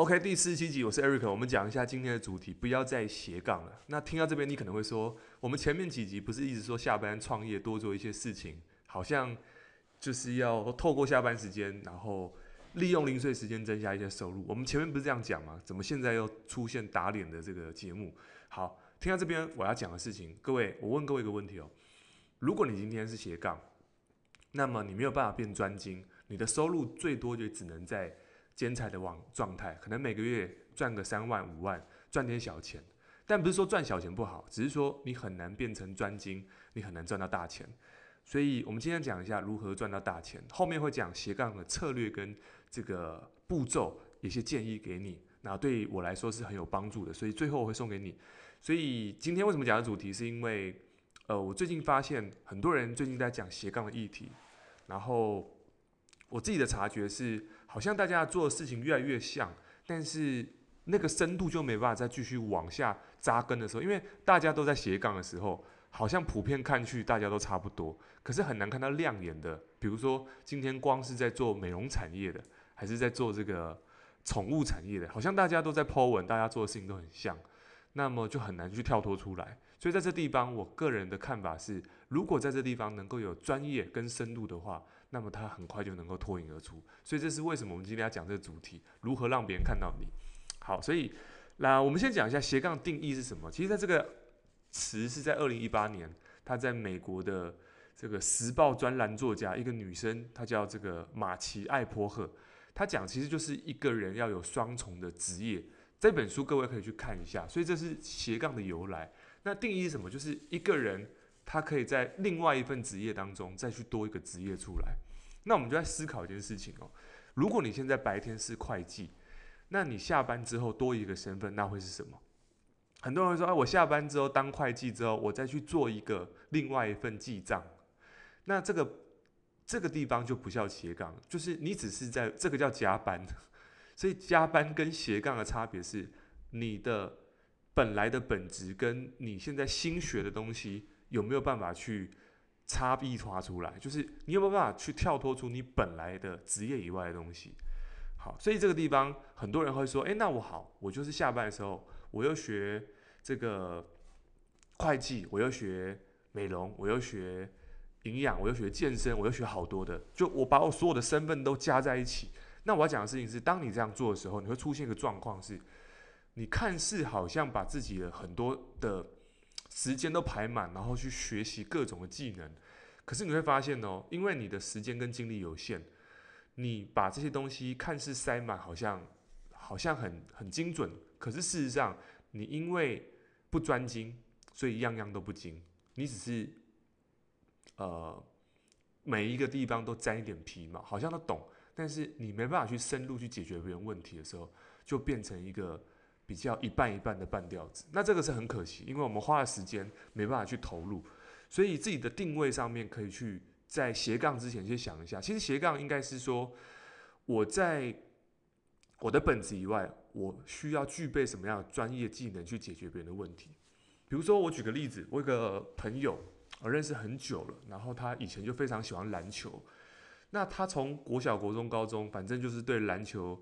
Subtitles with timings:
[0.00, 3.82] OK，第四十七集，我是 Eric，我们讲一下今天的主题，不要再斜杠了。
[3.88, 9.36] 那听到这边，你可能会说，我们前面几集不是一直说下班创业多做一些事情，好像
[9.98, 12.34] 就是要透过下班时间，然后
[12.72, 14.42] 利用零碎时间增加一些收入。
[14.48, 15.60] 我们前面不是这样讲吗？
[15.66, 18.16] 怎么现在又出现打脸的这个节目？
[18.48, 21.68] 好，听到这边我要讲的事情，各位，我问各位一个问题哦，
[22.38, 23.60] 如果你今天是斜杠，
[24.52, 28.10] 那么你没有办法变专精，你的收入最多就只能在。
[28.54, 32.82] 剪彩的网状态，可能每个月赚个三万五万，赚点小钱，
[33.26, 37.66] 但不是说赚小钱不好，只是说你很难变成专精，你很难赚到大钱。
[38.22, 42.36] 所以，我们今天讲一下如何赚到大钱，后面会讲斜杠的策略跟
[42.70, 48.16] 这个步骤，一些建议给你，那对我来说是很有帮助的，所以最后我会送给你。
[48.60, 50.78] 所以今天为什么讲的主题，是因为
[51.28, 54.30] 呃，我最近发现很多人最近在讲斜杠的议题，
[54.86, 55.58] 然后
[56.28, 57.48] 我自己的察觉是。
[57.72, 59.54] 好像大家做的事情越来越像，
[59.86, 60.44] 但是
[60.86, 69.62] 那个深度就没办法再继续往下扎根的时候，因为大家都在斜杠的时候，好像普遍看去大家都差不多，可是很难看到亮眼的。
[69.78, 72.42] 比如说今天光是在做美容产业的，
[72.74, 73.80] 还是在做这个
[74.24, 77.38] 宠物产业的，好像大家都在 po 文，大家做的事情都很像，
[77.92, 79.56] 那么就很难去跳脱出来。
[79.78, 84.82] 所以在这地方，我个人的看法是，如果在这地方能够有专业跟深度的话。
[85.10, 90.06] 那么他很快就能够脱颖而出，所以这是为什么我们今天要讲这个主题，如何让别人看到你。
[90.60, 91.12] 好，所以
[91.56, 93.50] 那我们先讲一下斜杠定义是什么。
[93.50, 94.08] 其实，在这个
[94.70, 96.08] 词是在二零一八年，
[96.44, 97.52] 他在美国的
[97.96, 102.30] 这个时报专栏作家，一个女生，她叫这个马奇艾波赫，
[102.72, 105.60] 她讲其实就是一个人要有双重的职业。
[105.98, 107.48] 这本书各位可以去看一下。
[107.48, 109.12] 所以这是斜杠的由来。
[109.42, 110.08] 那定义是什么？
[110.08, 111.10] 就是一个人。
[111.52, 114.94] 他可以在另外一份职业当中再去多一个职业出来，
[115.42, 116.88] 那我们就在思考一件事情哦。
[117.34, 119.10] 如果你现在白天是会计，
[119.66, 122.16] 那你下班之后多一个身份，那会是什么？
[123.00, 127.60] 很多人说，哎，我下班之后当会计之后，我再去做一个另外一份记账，
[128.44, 128.88] 那这个
[129.66, 133.26] 这个地方就不叫斜杠，就是你只是在这个叫加班。
[133.96, 136.08] 所以加班跟斜杠的差别是，
[136.50, 137.12] 你的
[137.74, 140.86] 本来的本职跟你现在新学的东西。
[141.10, 142.10] 有没有办法去
[142.66, 143.78] 差异化出来？
[143.78, 147.54] 就是你有没有办法去跳脱出你本来的职业以外的东西？
[148.16, 152.84] 好，所以这个地方很多人会说：“诶，那我好，我就是下班的时候，我又学
[153.22, 153.84] 这个
[154.78, 155.98] 会计，我又学
[156.32, 157.50] 美容，我又学
[158.04, 162.30] 营养，我又学健身，我又学好多的，就我把我所有的身份都加在一起。
[162.62, 165.60] 那我要讲的事情是，当你这样做的时候，你会出现一个状况是，
[166.34, 169.04] 你看似好像把自己的很多的。
[169.72, 172.50] 时间都排满，然后去学习各种的技能，
[173.04, 175.80] 可是你会发现哦，因为你的时间跟精力有限，
[176.56, 179.00] 你把这些东西看似塞满，好像
[179.52, 181.96] 好像很很精准，可是事实上，
[182.32, 183.10] 你因为
[183.48, 184.18] 不专精，
[184.52, 185.62] 所以样样都不精。
[185.94, 186.50] 你只是
[187.76, 188.22] 呃
[189.04, 194.52] 每一个地方都沾一点皮毛，好像都懂，但是你没办法去深入去解决别人问题的时候，
[194.84, 195.82] 就变成一个。
[196.30, 201.04] 比较一半一半的半吊子，那这个是很可惜，因为我们花的时间没办法去投入，
[201.48, 205.20] 所以自己的定位上面可以去在斜杠之前先想一下。
[205.20, 206.52] 其实斜杠应该是说，
[207.26, 207.92] 我在
[209.00, 213.50] 我的本职以外，我需要具备什么样的专业技能去解决别人的问题。
[214.06, 216.16] 比如说，我举个例子，我有个朋友，
[216.60, 219.60] 我认识很久了，然后他以前就非常喜欢篮球，
[220.30, 223.36] 那他从国小、国中、高中，反正就是对篮球。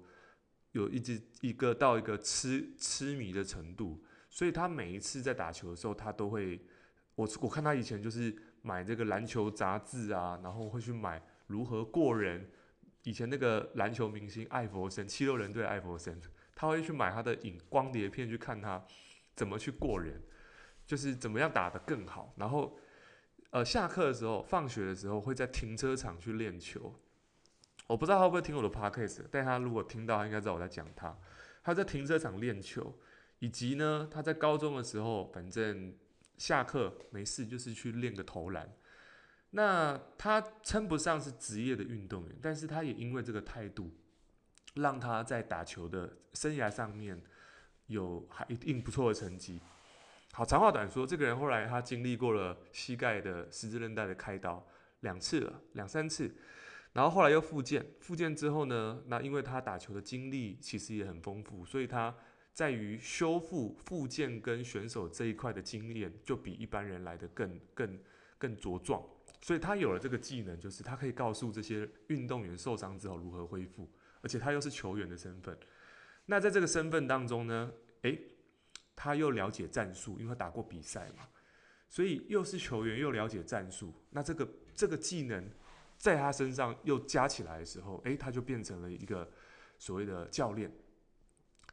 [0.73, 6.61] 有一直一个到一个痴痴迷的程度，所以他每一次在打球的时候，他都会，
[7.15, 12.51] 我我看他以前就是买这个篮球杂志啊，然后会去买如何过人。
[13.05, 16.21] 以前那个篮球明星艾弗森，七六人队艾弗森，
[16.55, 18.85] 他会去买他的影光碟片去看他
[19.35, 20.21] 怎么去过人，
[20.85, 22.35] 就是怎么样打得更好。
[22.37, 22.77] 然后，
[23.51, 27.01] 呃，下课的时候，放学的时候，会在停车场去练球。
[27.89, 31.17] 我不知道他会不会听我的 podcast，但他如果听到，他应该知道我在讲他。
[31.65, 32.95] 他在停车场练球，
[33.39, 35.95] 以及呢，他在高中的时候，反正
[36.37, 38.71] 下课没事就是去练个投篮。
[39.51, 43.91] 那他称不上是职业的运动员，但是他也因为这个态度，
[44.75, 47.19] 让他在打球的生涯上面
[47.87, 49.59] 有还一定不错的成绩。
[50.33, 54.63] 好，长话短说，这个人后来他经历过了膝盖的十字韧带的开刀
[55.01, 56.31] 两次了，两三次。
[56.99, 62.13] 然后后来又复健，复健之后呢，那因为他打球的经历其实也很丰富，所以他
[62.53, 67.97] 在于修复、复健跟选手这一块的经验，就比一般人来得更、更、
[68.37, 69.01] 更茁壮。
[69.41, 73.89] 所以他有了这个技能，就是他可以告诉这些运动员受伤之后如何恢复，
[74.21, 75.57] 而且他又是球员的身份。
[76.27, 77.71] 那在这个身份当中呢，
[78.03, 78.21] 诶，
[78.97, 81.29] 他又了解战术，因为他打过比赛嘛，
[81.89, 83.95] 所以又是球员又了解战术。
[84.11, 85.49] 那这个这个技能
[85.99, 89.29] 在他身上又加起来的时候，诶，他就变成了一个
[89.79, 90.73] 所谓的教练。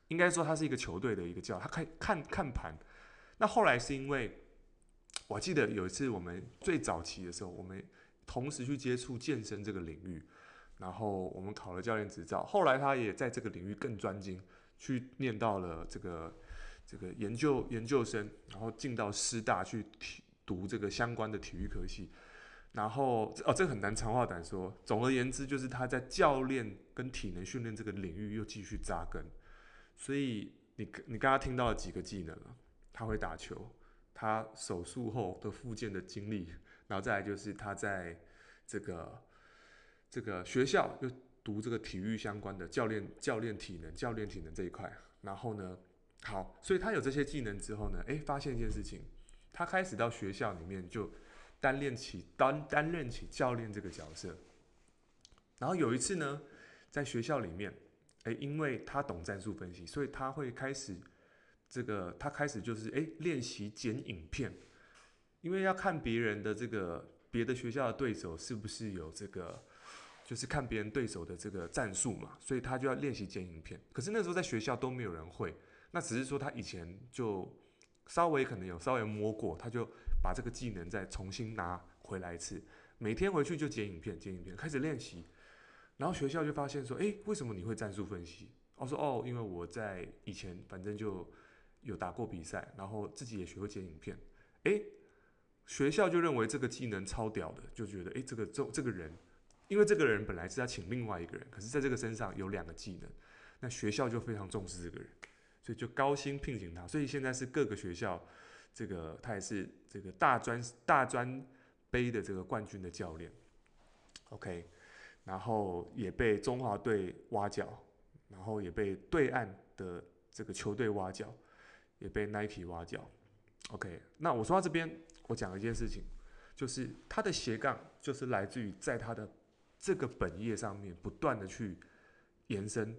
[0.10, 2.77] 应该说他是一个球队的一个教，他看看看盘。
[3.38, 4.39] 那后来是因为，
[5.27, 7.83] 我记得有一次我们最早期的时候，我们
[8.25, 10.24] 同时去接触健身这个领域，
[10.77, 12.44] 然后我们考了教练执照。
[12.44, 14.42] 后来他也在这个领域更专精，
[14.77, 16.36] 去念到了这个
[16.86, 22.10] 这个研究研究生，然后进到师大去体读这个相关的体育科系。
[22.75, 24.77] 然后哦，这很难长话短说。
[24.83, 29.25] 总而言之，就是他在教练跟体能训练这个领域又继续扎根。
[29.95, 32.57] 所以你你刚刚听到了几个技能了？
[32.92, 33.74] 他会打球，
[34.13, 36.51] 他手术后的复健的经历，
[36.88, 38.19] 然后再来就是他在
[38.68, 39.24] 这个
[40.10, 41.10] 这个学校又
[41.44, 44.92] 读这个体育相关的教练教练体能教练体能这一块。
[45.22, 45.77] 然后呢，
[46.24, 49.01] 好，所以他有这些技能之后呢，诶，发现一件事情，
[49.54, 51.10] 他开始到学校里面就
[51.65, 54.38] 担任起担担任起教练这个角色。
[55.57, 56.41] 然后有一次呢，
[56.91, 57.73] 在学校里面。
[58.25, 60.97] 哎，因为他懂战术分析，所以他会开始
[61.69, 64.51] 这个，他开始就是哎练习剪影片，
[65.41, 69.63] 因为要看别人的这个别的学校的对手是不是有这个，
[70.23, 73.79] 就是看别人对手的这个战术嘛，所以他就要练习剪影片。
[73.94, 75.56] 可是那时候在学校都没有人会，
[75.91, 77.56] 那只是说他以前就
[78.07, 79.88] 稍微可能有稍微摸过，他就
[80.25, 82.60] 把这个技能再重新拿回来一次，
[82.98, 85.27] 每天回去就剪影片，剪影片，开始练习。
[85.98, 88.50] 然后学校就发现说，诶，为什么你会战术分析？
[88.74, 91.31] 我说，哦，因为我在以前反正就
[91.81, 94.18] 有打过比赛，然后自己也学会剪影片。
[94.63, 94.83] 诶，
[95.68, 99.16] 学校就认为这个技能超屌的，就觉得，诶，这个这这个人，
[99.68, 103.07] 因为这个人本来是要请另外一个人，可是在这个身上有两个技能，
[103.60, 105.07] 那学校就非常重视这个人，
[105.62, 106.88] 所以就高薪聘请他。
[106.88, 108.27] 所以现在是各个学校，
[108.75, 111.44] 这个他也是这个大专大专
[111.89, 113.31] 杯的这个冠军的教练。
[114.30, 114.69] OK。
[115.24, 117.83] 然后也被中华队挖角，
[118.30, 120.00] 然后也被对岸的
[120.30, 121.36] 这个球队挖角，
[121.98, 123.10] 也被 Nike 挖角。
[123.72, 124.88] OK，那我说到这边，
[125.25, 126.04] 我讲一件事情，
[126.56, 129.27] 就是他的斜杠就是来自于在他的
[129.80, 131.75] 这个本业上面不断的去
[132.45, 132.95] 延伸、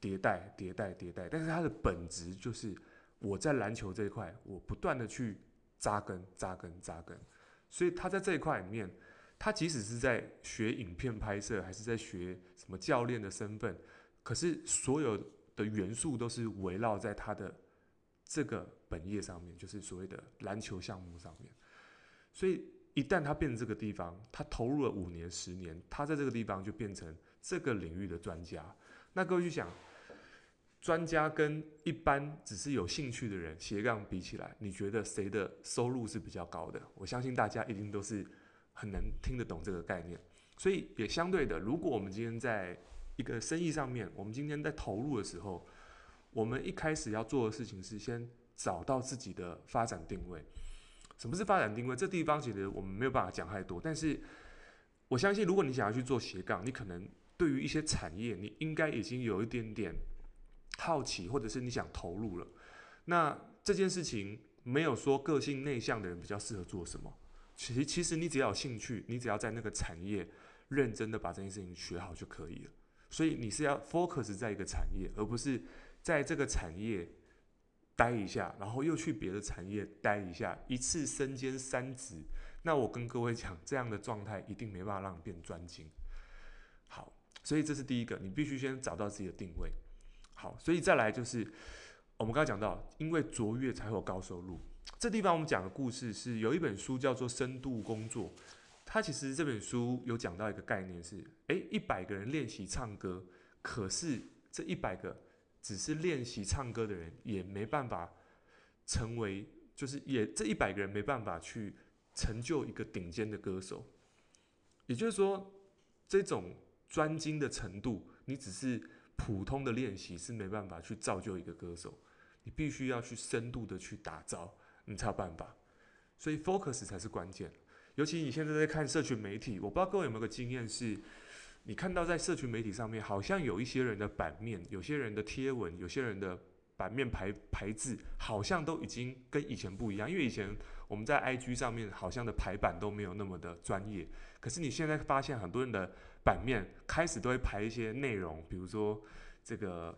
[0.00, 2.74] 迭代、迭代、迭代，但是他的本质就是
[3.20, 5.38] 我在篮球这一块，我不断的去
[5.78, 7.16] 扎根、扎根、扎根，
[7.68, 8.90] 所以他在这一块里面。
[9.42, 13.74] 他即使是在学影片拍摄，还是在学什么教练的身份，
[14.22, 15.16] 可是所有
[15.56, 17.50] 的元素都是围绕在他的
[18.22, 21.50] 这个本业上面，就是所谓的篮球项目上面。
[22.34, 22.62] 所以
[22.92, 28.62] 一旦他变成这个地方，他投入了五年、十年，他在这个地方就变成这个领域的专家。
[29.14, 29.72] 那各位去想，
[30.80, 36.80] 专家跟一般只是有兴趣的人斜杠比起来，你觉得谁的收入是比较高的？
[36.94, 38.26] 我相信大家一定都是。
[38.72, 40.18] 很难听得懂这个概念，
[40.56, 42.74] 所以也相对的，如果我们今天在
[43.16, 45.68] 一个生意上面，我们今天在投入的时候，
[46.30, 48.26] 我们一开始要做的事情是先
[48.56, 50.42] 找到自己的发展定位。
[51.18, 51.94] 什么是发展定位？
[51.94, 54.18] 这地方其实我们没有办法讲太多，但是
[55.08, 57.06] 我相信，如果你想要去做斜杠，你可能
[57.36, 59.94] 对于一些产业，你应该已经有一点点
[60.80, 62.46] 好奇，或者是你想投入了。
[63.04, 67.12] 那这件事情没有说个性内向的人比较适合做什么。
[67.54, 70.26] 其实，其实你只要有兴趣，你只要在那个产业
[70.68, 72.70] 认真的把这件事情学好就可以了。
[73.10, 75.62] 所以你是要 focus 在一个产业，而不是
[76.00, 77.06] 在这个产业
[77.94, 82.22] 待一下，然后又去别的产业待一下，一次身兼三职。
[82.62, 85.90] 那我跟各位讲，这样的状态一定没办法让你变专精。
[86.88, 87.12] 好，
[87.42, 89.70] 所以这是第一个，你必须先找到自己的定位。
[90.40, 91.46] 好，所以再来就是
[92.16, 94.58] 我们刚才讲到，因为卓越才会有高收入。
[94.98, 98.34] 这地方我们讲的故事是有一本书叫做《深度工作》，
[98.86, 103.22] 它其实这本书有讲到一个概念是：诶，一百个人练习唱歌，
[103.60, 104.18] 可是
[104.50, 105.14] 这一百个
[105.60, 108.10] 只是练习唱歌的人，也没办法
[108.86, 111.76] 成为，就是也这一百个人没办法去
[112.14, 113.86] 成就一个顶尖的歌手。
[114.86, 115.52] 也就是说，
[116.08, 116.56] 这种
[116.88, 118.82] 专精的程度，你只是
[119.20, 121.98] 普通的练习是没办法去造就一个歌手，
[122.44, 124.56] 你必须要去深度的去打造。
[124.86, 125.54] 你才有办法，
[126.18, 127.52] 所以 focus 才是关键。
[127.94, 131.00] 尤其你现在在看社群媒体，我不知道各位有没有个经验是，
[131.62, 136.36] 你看到在社群媒体上面，好像有一些人的版面、有些人的贴文、有些人的
[136.76, 140.10] 版面排排字，好像都已经跟以前不一样。
[140.10, 140.56] 因为以前
[140.90, 144.08] 我们在 IG 上面好像的排版都没有那么的专业，
[144.40, 145.88] 可是你现在发现很多人的
[146.24, 149.00] 版面开始都会排一些内容，比如说
[149.44, 149.96] 这个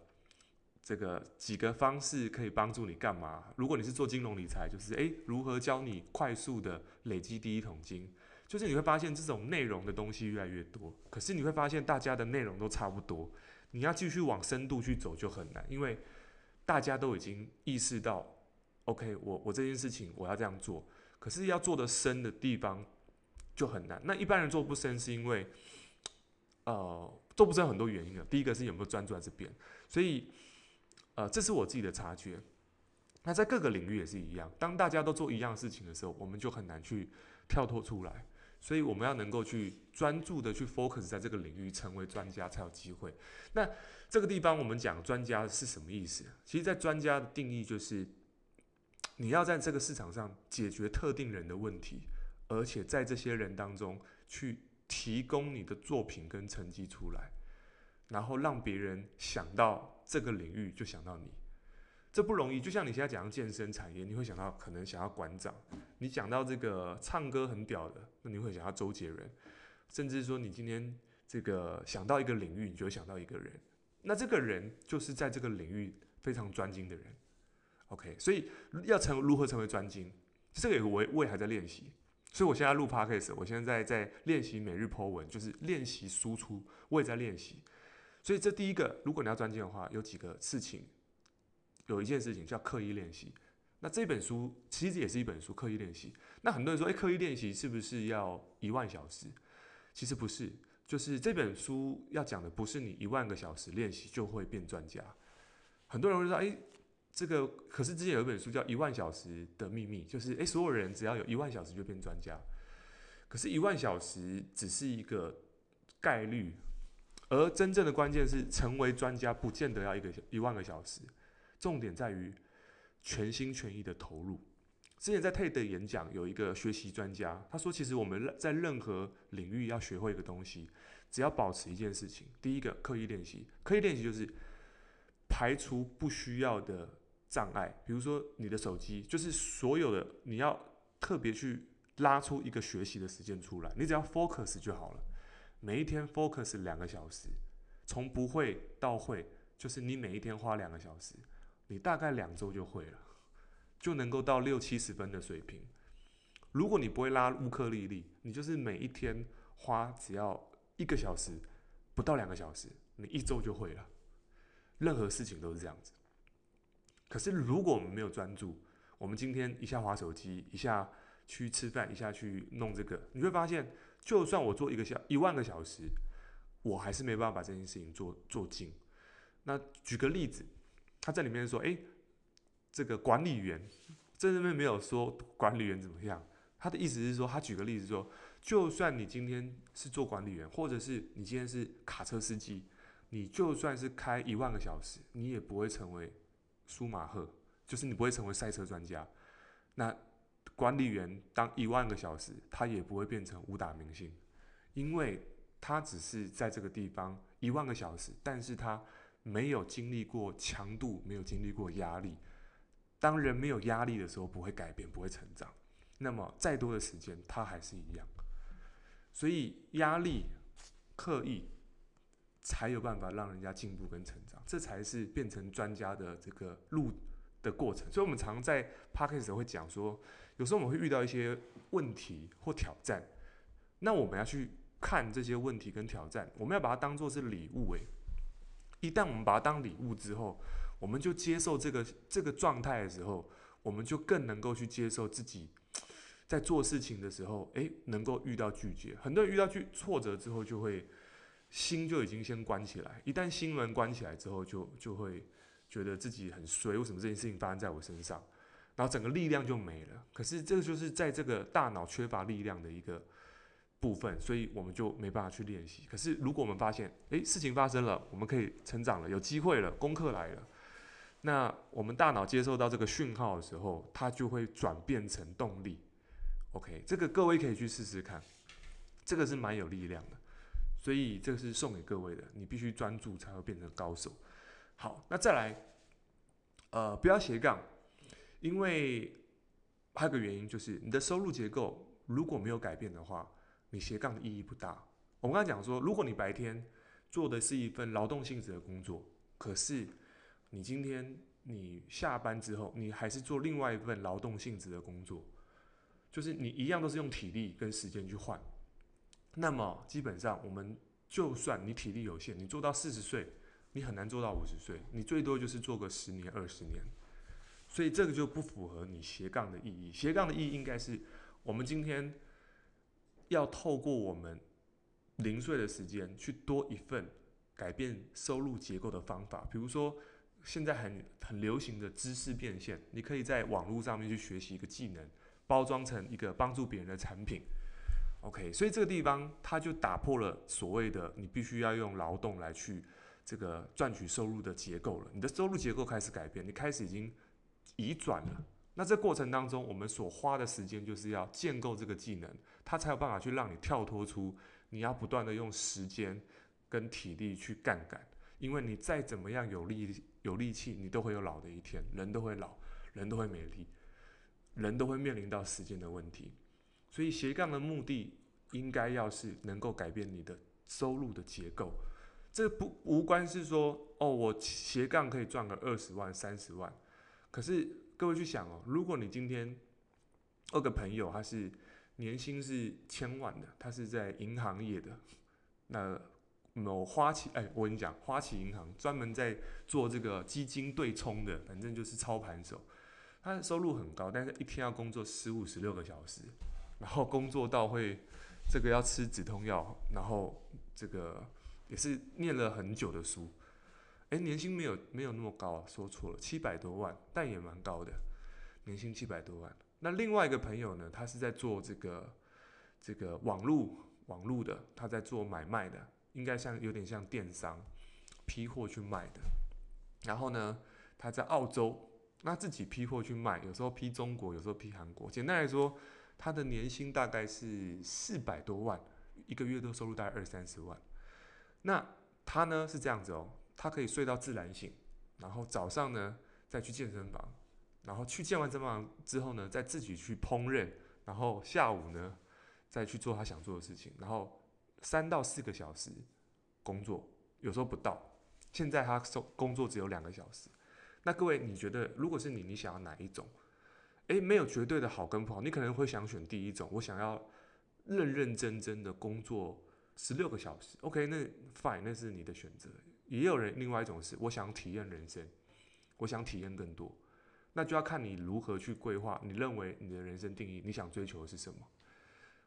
[0.83, 3.43] 这个几个方式可以帮助你干嘛？
[3.57, 8.13] 如果你是做金融理财，就是诶，如何教你快速的累积第一桶金？
[8.47, 13.33] 就是你会发现这种内容的东西越来越多，可是你会发现大家的内容都差不多，
[13.71, 15.99] 你要继续往深度去走就很难，因为
[16.67, 18.31] 大家都已经意识到
[18.85, 20.85] ，OK，我我这件事情我要这样做，
[21.19, 22.85] 可是要做的深的地方
[23.55, 24.01] 就很难。
[24.05, 25.47] 那一般人做不深是因为，
[26.65, 28.27] 呃，做不深很多原因啊。
[28.31, 29.53] 第一个是有没有专注在这边，
[29.89, 30.29] 所以。
[31.15, 32.41] 呃，这是我自己的察觉。
[33.23, 37.11] 那在各个领域也是一样，当大家都做一样事情的时候，我们就很难去
[37.47, 38.25] 跳脱出来。
[38.59, 43.15] 所以我们要能够去专注的去 focus 在这个领域，成为专家才有机会。
[43.53, 43.69] 那
[44.09, 46.25] 这个地方我们讲专家是什么意思？
[46.47, 48.09] 其实，在专家的定义就是，
[49.17, 52.09] 你要在这个市场上解决特定人的问题，
[52.49, 57.31] 而且在这些人当中去提供你的作品跟成绩出来，
[58.09, 59.91] 然后让别人想到。
[60.05, 61.31] 这个领域就想到你，
[62.13, 62.61] 这不容易。
[62.61, 65.55] 就像你现在讲健身产业，你会想到可能想要馆长；
[65.99, 69.31] 你讲到这个唱歌很屌的，那你会想到周杰伦。
[69.89, 73.59] 甚至说你今天这个想到一个领域，你就会想到一个人。
[74.03, 77.07] 那这个人就是在这个领域非常专精的人。
[77.93, 78.49] OK，所以
[78.85, 80.11] 要成如何成为专精，
[80.55, 81.93] 这个我我也还在练习。
[82.33, 87.63] 所以我现在录 Podcast，我现在在练习每日 Po 文，就是练习输出，我也在练习。
[88.23, 90.89] 所以这第一个，如果你要专精的话，有几个事情，
[91.89, 93.35] 有一件事情叫刻意练习。
[93.81, 96.15] 那这本书其实也是一本书，刻意练习。
[96.41, 99.27] 那很多人说，诶，刻意练习是不是要一万小时？
[99.93, 100.51] 其实不是，
[100.87, 105.05] 就是这本书要讲的不是你一万个小时练习就会变专家。
[105.87, 106.59] 很多人会说，诶，
[107.15, 112.41] 这个可是之前有一本书叫《一万小时的秘密》，就是诶，所有人只要有一万小时就变专家。
[113.29, 115.35] 可是，一万小时只是一个
[116.01, 116.55] 概率。
[117.29, 121.01] 而真正的关键是，成为专家不见得要一个一万个小时，
[121.59, 122.31] 重点在于
[123.03, 124.39] 全心全意的投入。
[124.99, 130.69] 之前在 TED 演讲有一个学习专家，他说，其实我们在任何领域要学会一个东西，
[131.11, 134.29] 只要保持一件事情，第一个刻意练习，刻意练习就是
[135.27, 136.89] 排除不需要的
[137.33, 140.59] 障碍，比如说你的手机，就是所有的你要
[141.01, 145.03] 特别去拉出一个学习的时间出来，你只要 focus 就好了。
[145.61, 147.31] 每一天 focus 两个小时，
[147.87, 151.15] 从不会到会，就是你每一天花两个小时，
[151.69, 152.99] 你大概两周就会了，
[153.81, 155.67] 就能够到六七十分的水平。
[156.51, 159.25] 如果你不会拉乌克丽丽，你就是每一天
[159.57, 160.39] 花只要
[160.77, 161.41] 一个小时，
[161.95, 163.89] 不到两个小时，你一周就会了。
[164.77, 165.93] 任何事情都是这样子。
[167.13, 168.59] 可是如果我们没有专注，
[168.97, 170.89] 我们今天一下滑手机，一下
[171.27, 173.71] 去吃饭，一下去弄这个，你会发现。
[174.03, 175.83] 就算我做一个小一万个小时，
[176.63, 178.73] 我还是没办法把这件事情做做尽。
[179.43, 180.47] 那举个例子，
[181.03, 181.85] 他在里面说：“诶，
[182.73, 183.61] 这个管理员，
[184.17, 186.27] 这边没有说管理员怎么样。
[186.59, 192.65] 他的意思是说，他举个例子说，就算你今天是做管理员，或者是你今天是卡车司机，
[193.11, 196.11] 你就算是开一万个小时，你也不会成为
[196.73, 197.29] 舒马赫，
[197.67, 199.07] 就是你不会成为赛车专家。
[199.75, 199.95] 那。”
[200.55, 204.13] 管理员当一万个小时，他也不会变成武打明星，
[204.75, 205.21] 因为
[205.61, 208.81] 他只是在这个地方一万个小时，但是他
[209.23, 212.15] 没有经历过强度，没有经历过压力。
[212.99, 215.51] 当人没有压力的时候，不会改变，不会成长。
[215.99, 218.07] 那么再多的时间，他还是一样。
[219.13, 220.27] 所以压力、
[220.95, 221.49] 刻意，
[222.43, 226.93] 才有办法让人家进步跟成长，这才是变成专家的这个路
[227.43, 227.91] 的过程。
[227.91, 230.01] 所以，我们常在 Podcast 会讲说。
[230.39, 231.39] 有时候我们会遇到一些
[231.71, 233.07] 问题或挑战，
[233.81, 237.87] 那我们要去看这些问题跟挑战，我们要把它当做是礼物诶。
[238.81, 240.41] 一旦我们把它当礼物之后，
[240.81, 243.31] 我们就接受这个这个状态的时候，
[243.63, 245.51] 我们就更能够去接受自己
[246.27, 248.97] 在做事情的时候，诶，能够遇到拒绝。
[248.97, 250.89] 很多人遇到拒挫折之后，就会
[251.53, 253.01] 心就已经先关起来。
[253.05, 255.25] 一旦心门关起来之后，就就会
[255.69, 258.21] 觉得自己很衰，为什么这件事情发生在我身上？
[258.75, 263.05] 然后整个力量就没了，可是这个就是在这个大脑缺乏力量的一个
[263.79, 265.85] 部分，所以我们就没办法去练习。
[265.91, 270.49] 可是如果我们发现，诶，事情发生了，我们可以成长了，有机会了，功课来了，
[271.21, 275.79] 那我们大脑接受到这个讯号的时候，它就会转变成动力。
[276.53, 278.23] OK，这个各位可以去试试看，
[279.05, 280.17] 这个是蛮有力量的，
[280.83, 284.13] 所以这个是送给各位的，你必须专注才会变成高手。
[284.75, 285.57] 好，那再来，
[286.71, 287.57] 呃，不要斜杠。
[288.41, 289.15] 因为
[289.95, 293.31] 还有个原因就是，你的收入结构如果没有改变的话，
[293.71, 294.85] 你斜杠的意义不大。
[295.21, 296.61] 我们刚才讲说，如果你白天
[297.09, 299.07] 做的是一份劳动性质的工作，
[299.39, 299.87] 可是
[300.51, 305.25] 你今天你下班之后，你还是做另外一份劳动性质的工作，
[306.11, 308.41] 就是你一样都是用体力跟时间去换。
[309.35, 310.77] 那么基本上，我们
[311.09, 313.27] 就算你体力有限，你做到四十岁，
[313.73, 316.83] 你很难做到五十岁，你最多就是做个十年二十年。
[317.67, 319.91] 所以这个就不符合你斜杠的意义。
[319.91, 321.01] 斜杠的意义应该是，
[321.43, 322.13] 我们今天
[323.29, 324.39] 要透过我们
[325.17, 327.09] 零碎的时间去多一份
[327.55, 329.49] 改变收入结构的方法。
[329.51, 329.97] 比如说，
[330.45, 335.09] 现在很很流行的知识变现，你可以在网络上面去学习一个技能，
[335.47, 337.41] 包装成一个帮助别人的产品。
[338.23, 342.83] OK，所以这个地方它就打破了所谓的你必须要用劳动来去
[343.25, 345.11] 这个赚取收入的结构了。
[345.15, 347.15] 你的收入结构开始改变，你开始已经。
[347.77, 352.31] 移转了，那这过程当中，我们所花的时间就是要建构这个技能，
[352.65, 354.37] 它才有办法去让你跳脱出
[354.69, 356.21] 你要不断的用时间
[356.69, 358.05] 跟体力去杠杆，
[358.39, 362.55] 因为你再怎么样有力有力气，你都会有老的一天，人都会老，
[362.93, 363.67] 人都会没力，
[364.55, 366.35] 人都会面临到时间的问题，
[366.93, 368.13] 所以斜杠的目的
[368.53, 371.73] 应该要是能够改变你的收入的结构，
[372.31, 376.71] 这不无关是说哦，我斜杠可以赚个二十万三十万。
[377.31, 379.59] 可是各位去想哦，如果你今天
[380.53, 381.51] 二个朋友，他是
[381.97, 384.91] 年薪是千万的，他是在银行业的，
[385.69, 385.99] 那
[386.53, 389.35] 某花旗哎，我跟你讲，花旗银行专门在
[389.67, 392.61] 做这个基金对冲的，反正就是操盘手，
[393.23, 396.21] 他的收入很高，但是一天要工作十五十六个小时，
[396.83, 397.97] 然后工作到会
[398.51, 400.43] 这个要吃止痛药，然后
[400.75, 401.25] 这个
[401.69, 403.33] 也是念了很久的书。
[404.11, 407.93] 诶，年薪没有没有那么高啊，说错了，七百多万，但也蛮高的，
[408.65, 409.57] 年薪七百多万。
[409.79, 412.13] 那另外一个朋友呢，他是在做这个
[412.81, 415.79] 这个网络网络的，他在做买卖的，
[416.15, 417.65] 应该像有点像电商，
[418.27, 419.21] 批货去卖的。
[420.03, 420.59] 然后呢，
[420.99, 421.89] 他在澳洲，
[422.23, 425.09] 那自己批货去卖，有时候批中国，有时候批韩国。
[425.09, 425.79] 简单来说，
[426.25, 428.81] 他的年薪大概是四百多万，
[429.27, 430.81] 一个月都收入大概二三十万。
[431.63, 431.85] 那
[432.25, 433.29] 他呢是这样子哦。
[433.57, 434.73] 他可以睡到自然醒，
[435.17, 436.17] 然后早上呢
[436.49, 437.35] 再去健身房，
[437.83, 440.71] 然后去健完身房之后呢再自己去烹饪，
[441.05, 442.17] 然后下午呢
[442.71, 444.41] 再去做他想做的事情，然后
[444.83, 445.91] 三到四个小时
[446.63, 447.05] 工作，
[447.41, 448.01] 有时候不到。
[448.53, 450.49] 现在他收工作只有两个小时。
[451.03, 453.29] 那各位你觉得如果是你，你想要哪一种？
[454.13, 457.21] 诶，没有绝对的好跟不好，你可能会想选第一种，我想要
[457.87, 459.63] 认认真真的工作
[459.97, 460.77] 十六个小时。
[460.83, 461.17] OK，那
[461.55, 462.69] fine，那是你的选择。
[463.07, 465.27] 也有人另外一种是，我想体验人生，
[465.97, 466.95] 我想体验更多，
[467.55, 469.21] 那就要看你如何去规划。
[469.25, 471.59] 你认为你的人生定义，你想追求的是什么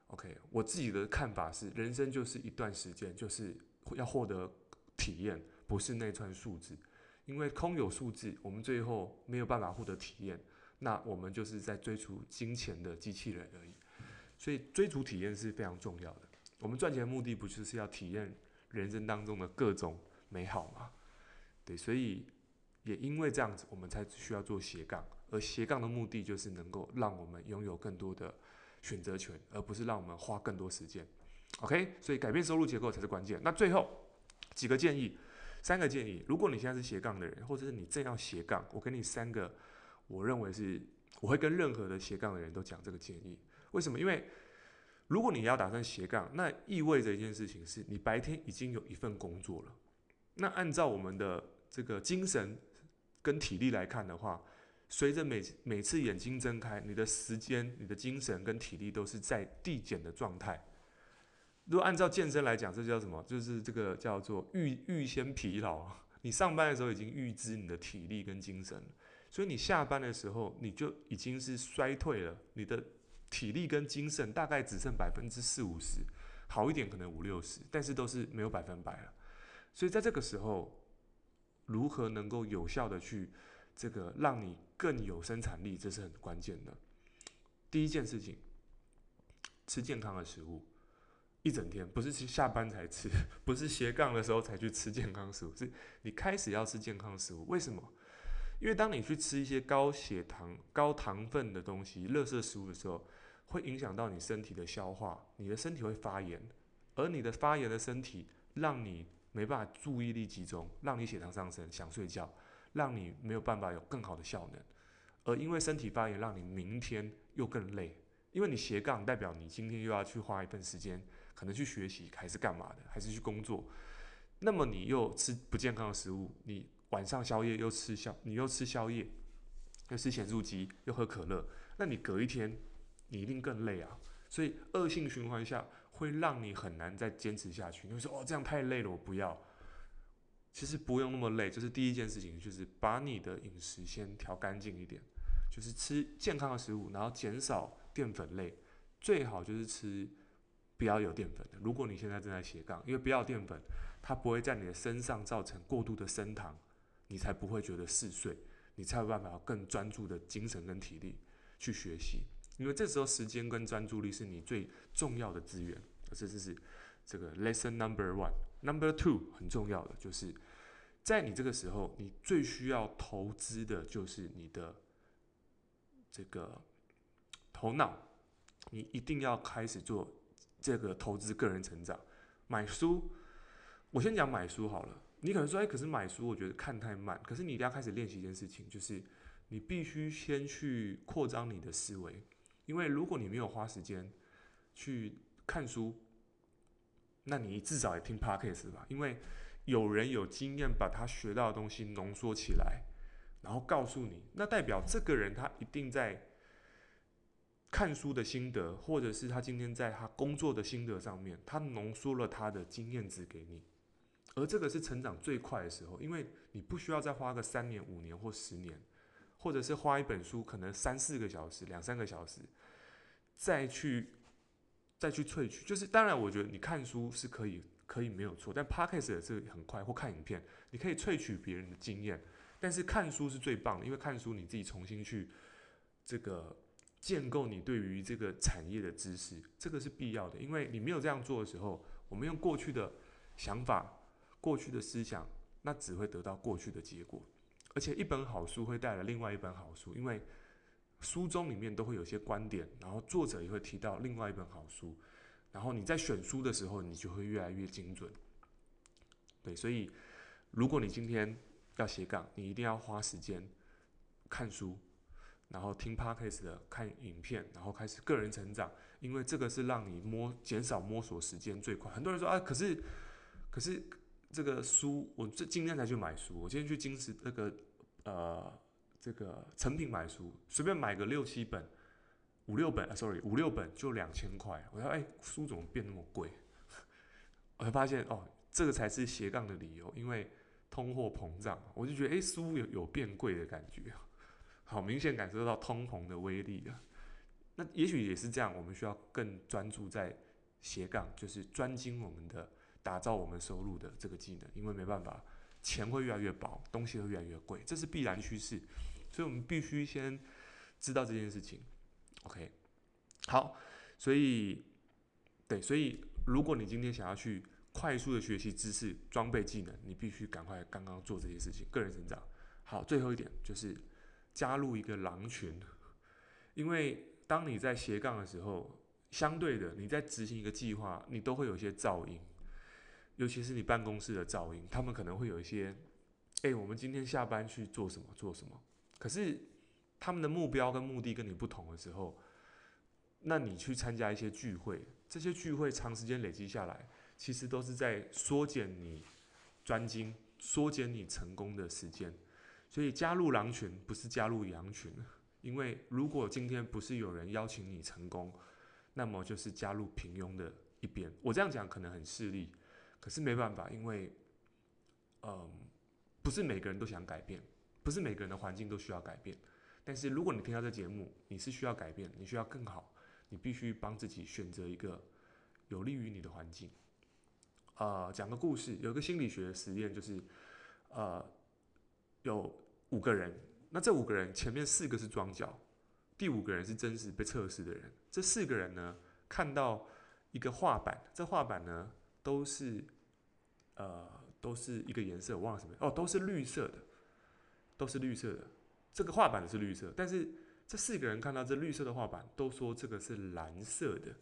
[0.07, 3.57] ？OK，我自己的看法是，人生就是一段时间，就是
[3.95, 4.51] 要获得
[4.95, 6.77] 体验，不是那串数字。
[7.25, 10.39] 因为空有数字，我们最后没有办法获得体验，
[10.85, 13.73] 那我们就是在追逐金钱的机器人而已。
[14.37, 16.21] 所以追逐体验是非常重要的。
[16.59, 18.31] 我们赚钱的目的不就是要体验
[18.69, 20.91] 人生当中的各种美好吗，
[21.65, 22.27] 对，所以
[22.83, 28.31] 也因为这样子，我们才需要做斜杠，而斜杠的目的就是能够让我们拥有更多的
[28.83, 31.07] 选择权，而不是让我们花更多时间。
[31.61, 33.39] OK，所以改变收入结构才是关键。
[33.41, 33.89] 那最后
[34.53, 35.17] 几个建议，
[35.61, 39.55] 三个建议，如果你现在是斜杠的人，或者是你正要斜杠，我给你三个，
[40.07, 40.81] 我认为是
[41.19, 43.39] 我会跟任何的斜杠的人都讲这个建议。
[43.71, 43.99] 为什么？
[43.99, 44.27] 因为
[45.07, 49.71] 如果你要打算斜杠，那意味着一件事情是你白天已经有一份工作了。
[50.35, 52.57] 那按照我们的这个精神
[53.21, 54.41] 跟体力来看的话，
[54.89, 60.63] 随着每每次眼睛睁开，你的时间、你的精神跟体力都是在递减的状态。
[61.65, 63.23] 如果按照健身来讲，这叫什么？
[63.23, 66.04] 就是这个叫做预预先疲劳。
[66.25, 68.83] 你上班的时候已经预支你的体力跟精神，
[69.29, 72.35] 所以你下班的时候你就已经是衰退了。
[72.55, 72.83] 你的
[73.29, 76.03] 体力跟精神大概只剩百分之四五十，
[76.47, 79.13] 好一点可能五六十，但是都是没有百分百了。
[79.75, 80.83] 所以在这个时候，
[81.67, 83.29] 如何能够有效的去
[83.77, 86.75] 这个让你更有生产力，这是很关键的。
[87.69, 88.39] 第一件事情，
[89.67, 90.65] 吃健康的食物，
[91.45, 93.07] 一整天不是去下班才吃，
[93.45, 97.45] 不是斜杠的时候才去吃健康食物，是你开始要吃健康食物。
[97.47, 97.93] 为什么？
[98.59, 103.07] 因为当你去吃一些高血糖、高糖分的东西、垃圾食物的时候，
[103.45, 106.41] 会影响到你身体的消化，你的身体会发炎，
[106.95, 109.07] 而你的发炎的身体让你。
[109.35, 112.33] 没办法注意力集中，让你血糖上升，想睡觉，
[112.71, 114.63] 让你没有办法有更好的效能，
[115.25, 118.01] 而因为身体发炎，让你明天又更累，
[118.35, 121.01] 因为你斜杠代表你今天又要去花一份时间，
[121.33, 123.65] 可能去学习还是干嘛的，还是去工作，
[124.39, 129.07] 那么你又吃不健康的食物，你晚上宵夜又吃宵，你又吃宵夜，
[129.87, 132.59] 又吃咸酥鸡，又喝可乐，那你隔一天
[133.07, 133.97] 你一定更累啊。
[134.27, 137.87] 所以恶性循环下会让你很难再坚持下去。
[137.87, 139.41] 你会说哦，这样太累了，我不要。
[140.51, 145.01] 其实不用那么累，就是第一件事情，就是把你的饮食先调干净一点，
[145.49, 148.55] 就是吃健康的食物，然后减少淀粉类，
[149.01, 150.07] 最好就是吃
[150.77, 151.57] 不要有淀粉的。
[151.63, 153.59] 如果你现在正在斜杠，因为不要淀粉，
[154.03, 156.59] 它不会在你的身上造成过度的升糖，
[157.07, 158.37] 你才不会觉得嗜睡，
[158.75, 161.17] 你才有办法更专注的精神跟体力
[161.57, 162.25] 去学习。
[162.57, 165.81] 因为这时候时间跟专注力是你最重要的资源，
[166.11, 166.55] 这就是
[167.05, 170.35] 这个 lesson number one，number two 很重要的就是。
[171.03, 174.75] 在你这个时候，你最需要投资的就是你的
[176.11, 176.59] 这个
[177.55, 177.97] 头脑，
[178.71, 180.13] 你一定要开始做
[180.59, 181.97] 这个投资个人成长。
[182.47, 183.09] 买书，
[183.91, 185.01] 我先讲买书好了。
[185.21, 187.17] 你可能说，哎，可是买书我觉得看太慢。
[187.23, 189.01] 可是你一定要开始练习一件事情，就是
[189.47, 192.27] 你必须先去扩张你的思维，
[192.65, 194.11] 因为如果你没有花时间
[194.73, 195.97] 去看书，
[197.23, 199.17] 那你至少也听 Podcast 吧，因为。
[199.65, 202.83] 有人有经验，把他学到的东西浓缩起来，
[203.41, 206.21] 然后告诉你，那代表这个人他一定在
[207.71, 213.61] 看书的心得，或者是他今天在他工作的心得上面，他浓缩了他的经验值给你，
[214.35, 218.81] 而这个是成长最快的时候，因为你不需要再花个三年、五年或十年，
[219.37, 222.41] 或者是花一本书可能三四个小时、两三个小时，
[223.35, 224.09] 再去
[224.97, 227.63] 再去萃取，就是当然，我觉得你看书是可以。
[227.87, 232.19] 可以没有错，但 Podcast 也是很快，或看影片，你可以萃取别人的经验，
[232.59, 235.29] 但是看书是最棒的，因为看书你自己重新去
[236.03, 236.57] 这个
[237.05, 242.91] 建构你对于这个产业的知识，这个是必要的，因为你没有这样做的时候，我们用过去的
[243.37, 243.93] 想法、
[244.41, 245.23] 过去的思想，
[245.61, 247.21] 那只会得到过去的结果，
[247.75, 250.19] 而且一本好书会带来另外一本好书，因为
[250.99, 254.97] 书中里面都会有些观点，然后作者也会提到另外一本好书。
[255.51, 258.11] 然后你在选书的时候，你就会越来越精准。
[259.43, 259.91] 对，所以
[260.49, 261.37] 如果你今天
[261.77, 263.47] 要斜杠，你一定要花时间
[264.27, 264.75] 看书，
[265.49, 271.91] 然后听 podcast 的、看影片，然后开始个人成长，因为这个是让你摸减少摸索时间最快。
[271.91, 272.83] 很多人说啊，可是
[273.49, 273.81] 可是
[274.31, 277.53] 这个书，我这今天才去买书，我今天去金石那个
[278.03, 278.59] 呃
[278.99, 281.67] 这个成品买书，随便买个六七本。
[282.47, 284.63] 五六本啊，sorry，五六本就两千块。
[284.71, 286.29] 我说，哎、书怎么变那么贵？
[287.57, 290.29] 我才发现，哦，这个才是斜杠的理由，因为
[290.69, 291.59] 通货膨胀。
[291.73, 293.91] 我就觉得，哎、书有有变贵的感觉，
[294.65, 296.81] 好明显感受到通膨的威力啊。
[297.55, 300.17] 那也许也是这样，我们需要更专注在
[300.61, 302.51] 斜杠，就是专精我们的
[302.83, 305.23] 打造我们收入的这个技能，因为没办法，
[305.61, 308.61] 钱会越来越薄，东西会越来越贵，这是必然趋势，
[309.11, 310.19] 所以我们必须先
[310.79, 311.63] 知道这件事情。
[312.23, 312.51] OK，
[313.27, 313.55] 好，
[313.97, 314.65] 所以
[315.47, 322.21] 对，所以如果你今天想要去快速的学习知识、装备技能，你必须赶快刚刚做这些事情，个人成长。
[322.63, 323.79] 好，最后一点就是
[324.35, 325.59] 加入一个狼群，
[326.53, 332.19] 因为当你在斜杠的时候，相对的你在执行一个计划，你都会有一些噪音，
[333.15, 335.75] 尤其是你办公室的噪音，他们可能会有一些，
[336.43, 338.09] 哎，我们今天下班去做什么？
[338.15, 338.61] 做什么？
[338.99, 339.39] 可是。
[339.97, 342.15] 他们的目标跟目的跟你不同的时候，
[343.21, 349.03] 那你去参加一些聚会，这些聚会长时间累积下来，其实都是在缩减你
[349.63, 352.13] 专精、缩减你成功的时间。
[352.75, 354.91] 所以加入狼群不是加入羊群，
[355.39, 358.37] 因为如果今天不是有人邀请你成功，
[358.93, 361.09] 那么就是加入平庸的一边。
[361.21, 362.51] 我这样讲可能很势利，
[362.99, 364.11] 可是没办法，因为
[365.21, 365.49] 嗯，
[366.21, 367.41] 不是每个人都想改变，
[367.81, 369.37] 不是每个人的环境都需要改变。
[369.85, 372.93] 但是如果你听到这节目，你是需要改变，你需要更好，
[373.29, 375.01] 你必须帮自己选择一个
[375.69, 376.69] 有利于你的环境。
[377.75, 380.21] 呃，讲个故事，有个心理学实验，就是
[380.89, 381.25] 呃，
[382.23, 382.53] 有
[382.89, 383.33] 五个人，
[383.69, 385.59] 那这五个人前面四个是装脚，
[386.17, 387.91] 第五个人是真实被测试的人。
[388.11, 388.95] 这四个人呢，
[389.27, 389.87] 看到
[390.31, 391.91] 一个画板，这画板呢
[392.23, 392.85] 都是
[393.75, 396.77] 呃都是一个颜色，我忘了什么哦，都是绿色的，
[397.75, 398.47] 都是绿色的。
[398.93, 400.29] 这个画板是绿色，但是
[400.67, 404.13] 这四个人看到这绿色的画板，都说这个是蓝色的。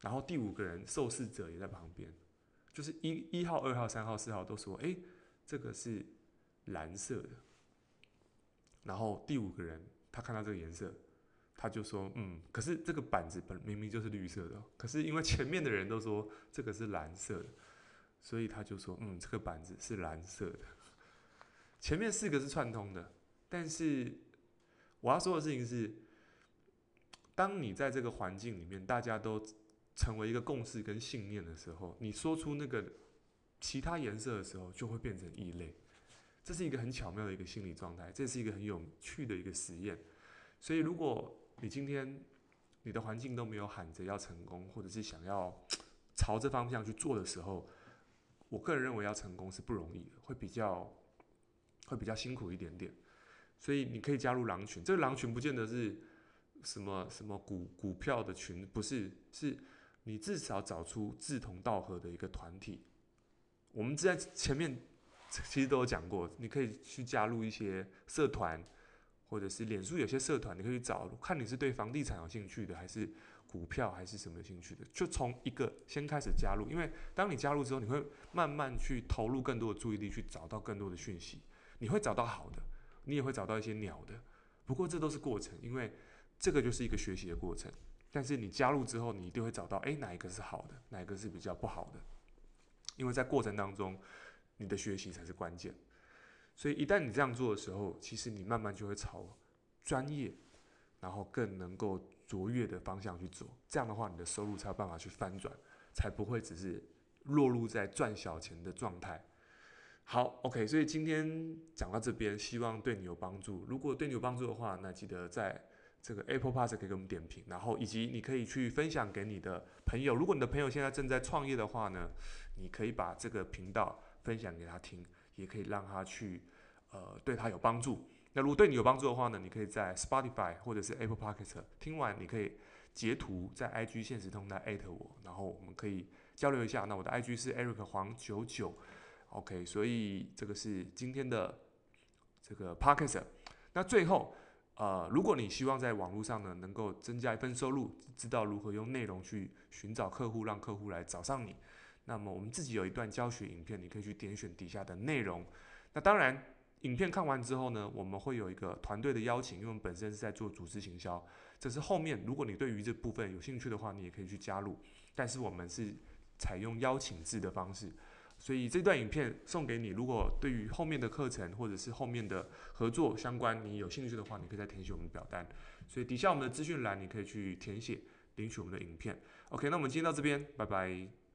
[0.00, 2.12] 然后第五个人受试者也在旁边，
[2.72, 4.96] 就是一一号、二号、三号、四号都说：“哎，
[5.46, 6.04] 这个是
[6.66, 7.28] 蓝色的。”
[8.82, 10.94] 然后第五个人他看到这个颜色，
[11.56, 17.48] 他就说：“嗯，可是这个板子本明明就是绿色的，可是因为前面的人都说这个是蓝色的，
[18.22, 20.60] 所以他就说：‘嗯，这个板子是蓝色的。’
[21.80, 23.12] 前面四个是串通的，
[23.48, 24.12] 但是
[25.00, 25.94] 我要说的事情是，
[27.34, 29.40] 当你在这个环境里面，大家都
[29.94, 32.84] 成为一个共识跟信念的时候，你说出那个
[33.60, 35.76] 其他颜色的时候，就会变成异类。
[36.48, 39.98] 这是一个很巧妙的一个心理状态，这是一个很有趣的一个实验。
[40.58, 42.24] 所以，如果你今天
[42.84, 45.54] 你的环境都没有喊着要成功，或者是想要
[46.16, 47.68] 朝这方向去做的时候，
[48.48, 50.90] 我个人认为要成功是不容易的，会比较
[51.84, 52.94] 会比较辛苦一点点。
[53.58, 54.82] 所以，你可以加入狼群。
[54.82, 56.00] 这个狼群不见得是
[56.64, 59.54] 什么什么股股票的群，不是，是
[60.04, 62.86] 你至少找出志同道合的一个团体。
[63.72, 64.80] 我们在前面
[65.30, 68.64] 其实都有讲过，你可以去加入一些社团。
[69.30, 73.06] 或者是脸书有些社团，你可以找，看你是对房地产有兴趣的，还是
[73.46, 76.66] 股票，还是什么有兴趣的，就从一个先开始加入。
[76.70, 81.42] 因为当你加入之后，你会慢慢去投入更多的注意力，去找到更多的讯息。
[81.78, 82.62] 你会找到好的，
[83.04, 84.14] 你也会找到一些鸟的。
[84.64, 85.92] 不过这都是过程，因为
[86.38, 87.70] 这个就是一个学习的过程。
[88.10, 92.00] 但是你加入之后，你一定会找到，诶，哪一个是好的，哪一个是比较不好的。
[92.96, 94.00] 因为在过程当中，
[94.58, 95.74] 你的学习才是关键。
[96.54, 99.24] 所以一旦你这样做的时候，其实你慢慢就会朝
[99.82, 100.34] 专业，
[101.00, 103.46] 然后更能够卓越的方向去走。
[103.68, 105.52] 这样的话，你的收入才有办法去翻转，
[105.94, 106.82] 才不会只是
[107.24, 109.24] 落入在赚小钱的状态。
[110.02, 113.64] 好，OK，所以今天讲到这边，希望对你有帮助。
[113.68, 115.62] 如果对你有帮助的话，那记得在
[116.00, 120.14] 这个 Apple Pass 可以给我们点评，然后以及你可以去分享给你的朋友。
[120.14, 122.08] 如果你的朋友现在正在创业的话呢，
[122.56, 125.04] 你可以把这个频道分享给他听。
[125.36, 126.42] 也可以让他去，
[126.90, 128.10] 呃，对他有帮助。
[128.32, 132.58] 那如果对你有帮助的话呢，你可以在 Spotify 或者是 Apple Podcast 听完，你可以
[132.92, 136.86] 截图在 IG 现实通态艾特我，然后我们可以交流一下。
[136.86, 138.76] 那我的 IG 是 Eric 黄九九
[139.28, 139.64] ，OK。
[139.64, 141.56] 所以这个是今天的
[142.42, 143.22] 这个 Podcast。
[143.74, 144.34] 那最后，
[144.74, 151.54] 呃，如果你希望在网络上呢能够增加一份收入，知道如何用内容去寻找客户，让客户来找上你。
[152.08, 155.44] 那么我们自己有一段教学影片，你可以去点选底下的内容。
[155.92, 156.42] 那当然，
[156.80, 161.22] 影片看完之后呢，我们会有一个团队的邀请，因为我们本身是在做组织行销。
[161.60, 164.78] 这是后面，如果你对于这部分有兴趣的话，你也可以去加入。
[165.14, 165.94] 但是我们是
[166.38, 167.92] 采用邀请制的方式，
[168.38, 169.88] 所以这段影片送给你。
[169.88, 175.46] 如果对于后面的课程或者是后面的合作相关，你有兴趣的话，你可以再填写我们的表单。
[175.86, 178.00] 所以底下我们的资讯栏，你可以去填写
[178.36, 179.20] 领取我们的影片。
[179.50, 181.27] OK，那我们今天到这边，拜拜。